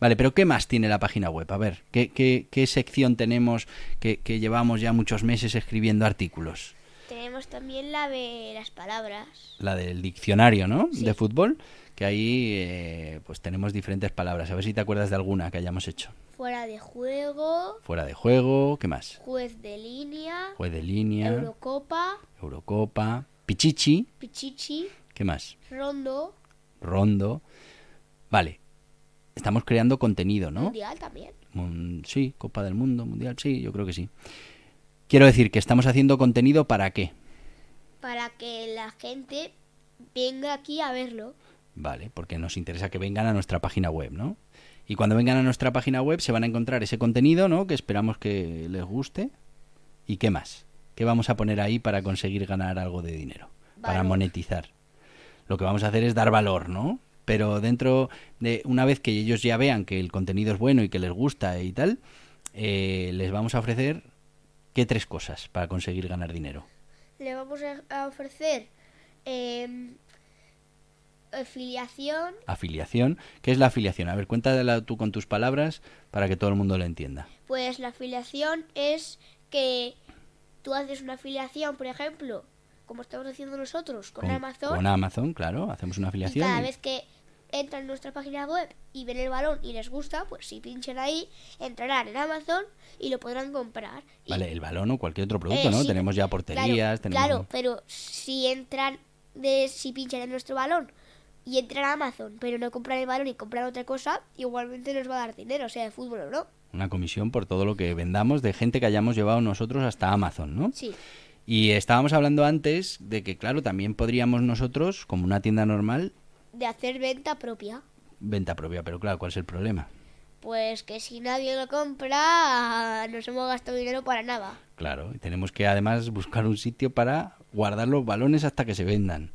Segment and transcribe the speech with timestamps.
[0.00, 1.50] Vale, pero ¿qué más tiene la página web?
[1.52, 3.66] A ver, ¿qué, qué, qué sección tenemos
[3.98, 6.74] que, que llevamos ya muchos meses escribiendo artículos?
[7.08, 9.26] Tenemos también la de las palabras.
[9.58, 10.88] La del diccionario, ¿no?
[10.92, 11.04] Sí.
[11.04, 11.58] De fútbol,
[11.94, 14.50] que ahí eh, pues tenemos diferentes palabras.
[14.50, 16.10] A ver si te acuerdas de alguna que hayamos hecho.
[16.36, 19.20] Fuera de juego, Fuera de juego, ¿qué más?
[19.24, 24.86] juez de línea, Juez de línea, Eurocopa, Eurocopa, Pichichi, Pichichi,
[25.16, 25.56] ¿qué más?
[25.70, 26.34] Rondo,
[26.82, 27.40] Rondo.
[28.30, 28.60] Vale,
[29.34, 30.64] estamos creando contenido, ¿no?
[30.64, 31.32] Mundial también.
[32.04, 34.10] Sí, Copa del Mundo, Mundial, sí, yo creo que sí.
[35.08, 37.12] Quiero decir que estamos haciendo contenido para qué.
[38.02, 39.52] Para que la gente
[40.14, 41.34] venga aquí a verlo.
[41.74, 44.36] Vale, porque nos interesa que vengan a nuestra página web, ¿no?
[44.86, 47.66] Y cuando vengan a nuestra página web se van a encontrar ese contenido, ¿no?
[47.66, 49.30] Que esperamos que les guste.
[50.06, 50.66] ¿Y qué más?
[50.94, 53.48] ¿Qué vamos a poner ahí para conseguir ganar algo de dinero?
[53.80, 54.75] Para monetizar.
[55.48, 56.98] Lo que vamos a hacer es dar valor, ¿no?
[57.24, 58.08] Pero dentro
[58.40, 61.10] de una vez que ellos ya vean que el contenido es bueno y que les
[61.10, 61.98] gusta y tal,
[62.54, 64.02] eh, les vamos a ofrecer
[64.74, 66.64] qué tres cosas para conseguir ganar dinero.
[67.18, 67.60] Le vamos
[67.90, 68.68] a- ofrecer
[69.24, 69.94] em,
[71.32, 73.18] afiliación, Afiliación.
[73.42, 74.08] ¿Qué es la afiliación?
[74.08, 77.26] A ver, cuéntala tú con tus palabras para que todo el mundo lo entienda.
[77.46, 79.18] pues la afiliación es
[79.50, 79.94] que
[80.62, 82.44] tú haces una afiliación, por ejemplo,
[82.86, 86.46] como estamos haciendo nosotros con, Amazon, Con Amazon, claro, hacemos una y afiliación.
[86.46, 87.02] cada y- vez que
[87.52, 90.98] entran en nuestra página web y ven el balón y les gusta, pues si pinchan
[90.98, 91.28] ahí,
[91.60, 92.64] entrarán en Amazon
[92.98, 94.02] y lo podrán comprar.
[94.24, 95.80] Y- Vale, el balón o cualquier otro producto, Eh, ¿no?
[95.82, 97.24] sí, tenemos ya claro, porterías, tenemos...
[97.26, 98.98] Claro, pero si entran
[99.34, 100.90] de si pinchan en nuestro balón
[101.44, 105.08] y entran a Amazon, pero no compran el balón y compran otra cosa, igualmente nos
[105.08, 106.46] va a dar dinero, sea de fútbol o no.
[106.72, 110.56] Una comisión por todo lo que vendamos de gente que hayamos llevado nosotros hasta Amazon,
[110.56, 110.72] ¿no?
[110.74, 110.92] Sí,
[111.46, 116.12] Y estábamos hablando antes de que, claro, también podríamos nosotros, como una tienda normal,
[116.52, 117.82] de hacer venta propia.
[118.18, 119.88] venta propia, pero claro, ¿cuál es el problema?
[120.40, 124.58] Pues que si nadie lo compra, nos hemos gastado dinero para nada.
[124.76, 128.84] Claro, y tenemos que además buscar un sitio para guardar los balones hasta que se
[128.84, 129.30] vendan.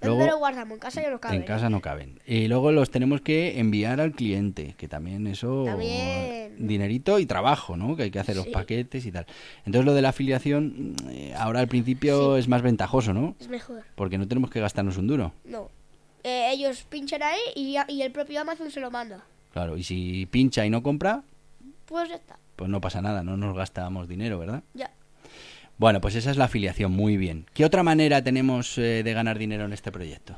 [0.00, 0.74] ¿Dónde Luego, lo guardamos?
[0.74, 1.36] En casa ya no cabe.
[1.36, 2.20] en casa no caben.
[2.26, 5.64] Y luego los tenemos que enviar al cliente, que también eso...
[5.64, 6.41] También.
[6.66, 7.96] Dinerito y trabajo, ¿no?
[7.96, 9.26] Que hay que hacer los paquetes y tal.
[9.66, 12.40] Entonces lo de la afiliación, eh, ahora al principio Sí.
[12.40, 13.34] es más ventajoso, ¿no?
[13.40, 13.82] Es mejor.
[13.94, 15.32] Porque no tenemos que gastarnos un duro.
[15.44, 15.68] No.
[16.24, 19.24] Eh, ellos pinchan ahí y, y el propio Amazon se lo manda.
[19.52, 21.24] Claro, y si pincha y no compra,
[21.86, 22.38] Pues ya está.
[22.56, 24.62] pues no pasa nada, no nos gastamos dinero, ¿verdad?
[24.74, 24.90] Ya.
[25.78, 27.46] Bueno, pues esa es la afiliación, muy bien.
[27.54, 30.36] ¿Qué otra manera tenemos eh, de ganar dinero en este proyecto?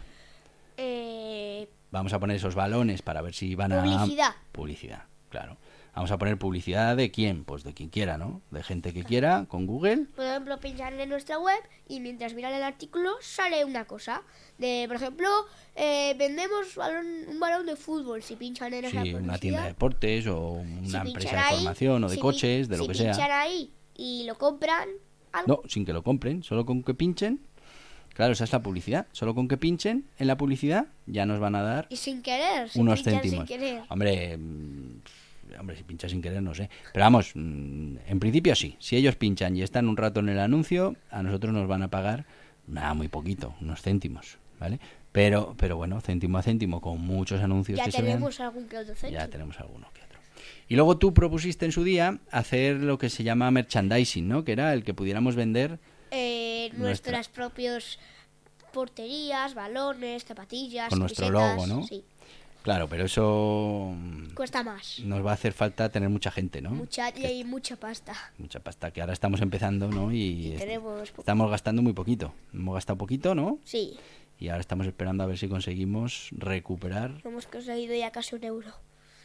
[0.78, 3.82] Eh, Vamos a poner esos balones para ver si van a...
[3.82, 4.30] Publicidad.
[4.52, 5.56] Publicidad, claro.
[5.94, 8.42] Vamos a poner publicidad de quién, pues de quien quiera, ¿no?
[8.50, 10.06] De gente que quiera, con Google.
[10.16, 11.58] por ejemplo, pinchan en nuestra web
[11.88, 14.22] y mientras miran el artículo sale una cosa.
[14.58, 15.28] De, por ejemplo,
[15.76, 18.22] eh, vendemos balón- un balón de fútbol.
[18.24, 21.30] Si pinchan en esa Sí, una publicidad, tienda de deportes o si una pinchan empresa
[21.30, 23.12] de ahí, formación o de si coches, de lo si que sea.
[23.12, 24.88] pinchan ahí y lo compran,
[25.30, 25.62] algo.
[25.62, 27.40] No, sin que lo compren, solo con que pinchen.
[28.14, 29.06] Claro, esa es la publicidad.
[29.12, 32.68] Solo con que pinchen en la publicidad ya nos van a dar Y sin querer,
[32.68, 33.46] si unos céntimos.
[33.48, 33.82] sin querer.
[33.88, 34.38] Hombre,
[35.58, 36.68] hombre, si pincha sin querer no sé.
[36.92, 38.76] Pero vamos, mm, en principio sí.
[38.78, 41.88] Si ellos pinchan y están un rato en el anuncio, a nosotros nos van a
[41.88, 42.24] pagar
[42.66, 44.78] nada, muy poquito, unos céntimos, ¿vale?
[45.12, 48.66] Pero, pero bueno, céntimo a céntimo, con muchos anuncios Ya que se vean, tenemos algún
[48.68, 49.20] que otro céntimo.
[49.20, 50.18] ya tenemos alguno que otro.
[50.68, 54.44] Y luego tú propusiste en su día hacer lo que se llama merchandising, ¿no?
[54.44, 55.78] Que era el que pudiéramos vender
[56.10, 57.98] Eh, Nuestra- nuestras propias
[58.72, 61.82] porterías, balones, zapatillas, Con nuestro logo, ¿no?
[61.86, 62.04] Sí,
[62.64, 64.98] Claro, pero eso mm, cuesta más.
[65.04, 66.70] nos va a hacer falta tener mucha gente, ¿no?
[66.70, 68.14] Mucha y hay mucha pasta.
[68.38, 70.10] Mucha pasta, que ahora estamos empezando, ¿no?
[70.10, 72.32] Y, Y tenemos estamos gastando muy poquito.
[72.54, 73.58] Hemos gastado poquito, ¿no?
[73.64, 73.98] Sí,
[74.40, 78.72] Y ahora estamos esperando a ver si conseguimos recuperar hemos conseguido ya casi un euro.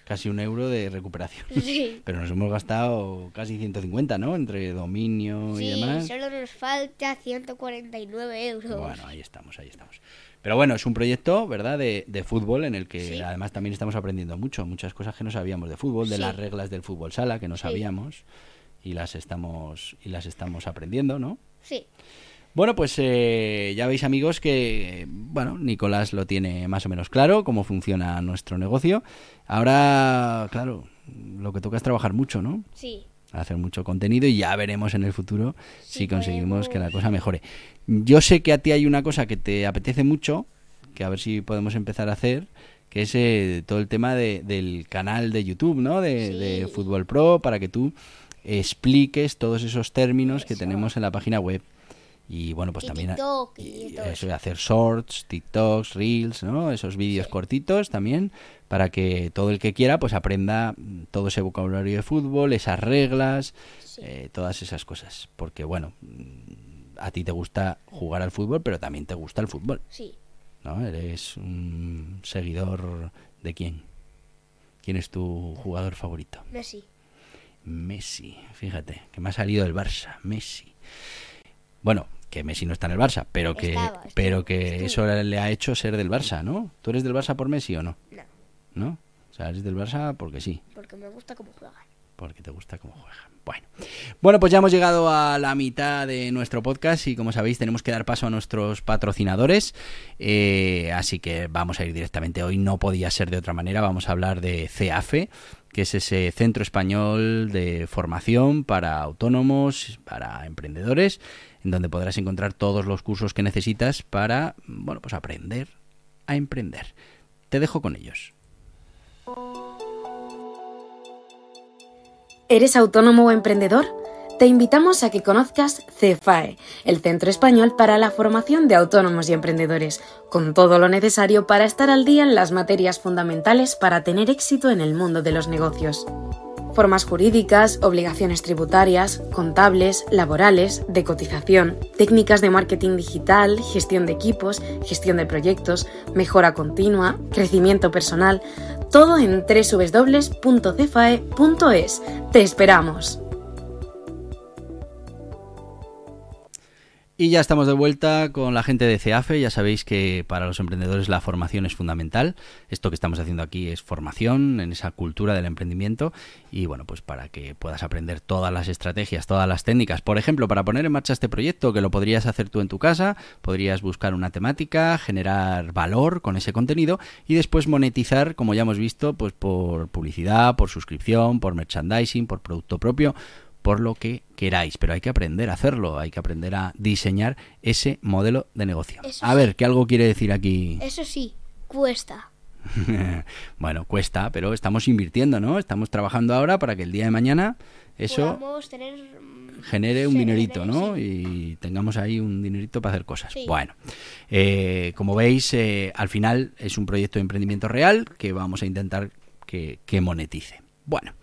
[0.09, 1.45] Casi un euro de recuperación.
[1.61, 2.01] Sí.
[2.05, 4.35] Pero nos hemos gastado casi 150, ¿no?
[4.35, 6.07] Entre dominio y Sí, demás.
[6.07, 8.77] solo nos falta 149 euros.
[8.79, 10.01] Bueno, ahí estamos, ahí estamos.
[10.41, 13.21] Pero bueno, es un proyecto, ¿verdad?, de, de fútbol en el que Sí.
[13.21, 16.69] además también estamos aprendiendo mucho, muchas cosas que no sabíamos de fútbol, de las reglas
[16.69, 18.23] del fútbol sala que no sabíamos
[18.83, 21.37] y las estamos y las estamos aprendiendo, ¿no?
[21.61, 21.85] Sí,
[22.55, 27.43] Bueno, pues eh, ya veis amigos que, bueno, Nicolás lo tiene más o menos claro,
[27.43, 29.03] cómo funciona nuestro negocio.
[29.47, 30.83] Ahora, claro,
[31.39, 32.63] lo que toca es trabajar mucho, ¿no?
[32.73, 33.03] sí.
[33.31, 37.41] hacer mucho contenido y ya veremos en el futuro si conseguimos que la cosa mejore.
[37.85, 40.47] Yo sé que a ti hay una cosa que te apetece mucho,
[40.95, 42.47] que a ver si podemos empezar a hacer,
[42.89, 46.01] que es eh, todo el tema de- del canal de YouTube, ¿no?
[46.01, 46.33] De, Sí.
[46.39, 47.93] de Fútbol Pro, para que tú
[48.43, 51.61] expliques todos esos términos que tenemos en la página web.
[52.31, 56.71] Y bueno, pues Y también TikTok y eso de hacer shorts, TikToks, reels, ¿no?
[56.71, 57.31] Esos vídeos Sí.
[57.31, 58.31] cortitos también
[58.67, 62.79] para que todo el que quiera pues aprenda mm, todo ese vocabulario de fútbol, esas
[62.79, 64.01] reglas, Sí.
[64.03, 65.27] eh, todas esas cosas.
[65.35, 69.47] Porque bueno, mm, a ti te gusta jugar al fútbol, pero también te gusta el
[69.47, 70.13] fútbol, Sí.
[70.63, 70.85] ¿no?
[70.85, 73.81] Eres un seguidor de quién?
[74.83, 76.43] ¿Quién es tu jugador favorito?
[76.51, 76.83] Messi.
[77.65, 80.73] Messi, fíjate, que me ha salido el Barça, Messi.
[81.81, 85.05] Bueno, que Messi no está en el Barça, pero que, Estaba, pero que estuvo.
[85.07, 86.71] eso le ha hecho ser del Barça, ¿no?
[86.81, 87.97] ¿Tú eres del Barça por Messi o no?
[88.11, 88.23] No,
[88.75, 88.97] ¿No?
[89.31, 91.83] O sea, eres del Barça porque sí, porque me gusta cómo juegan.
[92.15, 93.29] porque te gusta cómo juegan.
[93.45, 93.67] Bueno.
[94.21, 97.81] bueno, pues ya hemos llegado a la mitad de nuestro podcast y como sabéis tenemos
[97.81, 99.73] que dar paso a nuestros patrocinadores,
[100.19, 102.43] eh, así que vamos a ir directamente.
[102.43, 105.29] Hoy no podía ser de otra manera, vamos a hablar de CEAFE,
[105.71, 111.19] que es ese centro español de formación para autónomos, para emprendedores,
[111.63, 115.67] en donde podrás encontrar todos los cursos que necesitas para, bueno, pues aprender
[116.27, 116.93] a emprender.
[117.49, 118.33] Te dejo con ellos.
[122.47, 123.85] ¿Eres autónomo o emprendedor?
[124.39, 129.33] Te invitamos a que conozcas CEFAE, el Centro Español para la Formación de Autónomos y
[129.33, 134.29] Emprendedores, con todo lo necesario para estar al día en las materias fundamentales para tener
[134.29, 136.05] éxito en el mundo de los negocios.
[136.79, 144.61] Formas jurídicas, obligaciones tributarias, contables, laborales, de cotización, técnicas de marketing digital, gestión de equipos,
[144.85, 148.41] gestión de proyectos, mejora continua, crecimiento personal,
[148.93, 150.41] todo en www.cefae.es.
[152.31, 153.19] ¡Te esperamos!
[157.21, 159.41] Y ya estamos de vuelta con la gente de CEAFE.
[159.41, 162.37] Ya sabéis que para los emprendedores la formación es fundamental.
[162.69, 166.13] Esto que estamos haciendo aquí es formación en esa cultura del emprendimiento.
[166.49, 170.01] Y bueno, pues para que puedas aprender todas las estrategias, todas las técnicas.
[170.01, 172.79] Por ejemplo, para poner en marcha este proyecto, que lo podrías hacer tú en tu
[172.79, 178.61] casa, podrías buscar una temática, generar valor con ese contenido y después monetizar, como ya
[178.61, 183.13] hemos visto, pues por publicidad, por suscripción, por merchandising, por producto propio
[183.61, 187.37] por lo que queráis, pero hay que aprender a hacerlo, hay que aprender a diseñar
[187.61, 189.01] ese modelo de negocio.
[189.03, 189.35] Eso a sí.
[189.35, 190.79] ver, ¿qué algo quiere decir aquí?
[190.81, 191.33] Eso sí,
[191.67, 192.31] cuesta.
[193.57, 195.59] bueno, cuesta, pero estamos invirtiendo, ¿no?
[195.59, 197.57] Estamos trabajando ahora para que el día de mañana
[197.97, 198.95] eso Podamos tener...
[198.97, 200.95] mm, genere un dinerito, ¿no?
[200.95, 201.01] sí.
[201.01, 203.33] Y tengamos ahí un dinerito para hacer cosas.
[203.33, 203.45] Sí.
[203.47, 203.73] Bueno,
[204.29, 208.65] eh, como veis, eh, al final es un proyecto de emprendimiento real que vamos a
[208.65, 209.11] intentar
[209.45, 210.61] que, que monetice.
[210.85, 211.13] Bueno,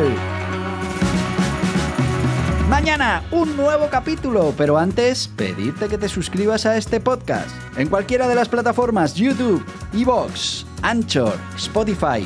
[2.70, 8.30] Mañana un nuevo capítulo, pero antes pedirte que te suscribas a este podcast en cualquiera
[8.30, 9.62] de las plataformas YouTube,
[9.94, 12.26] Evox, Anchor, Spotify,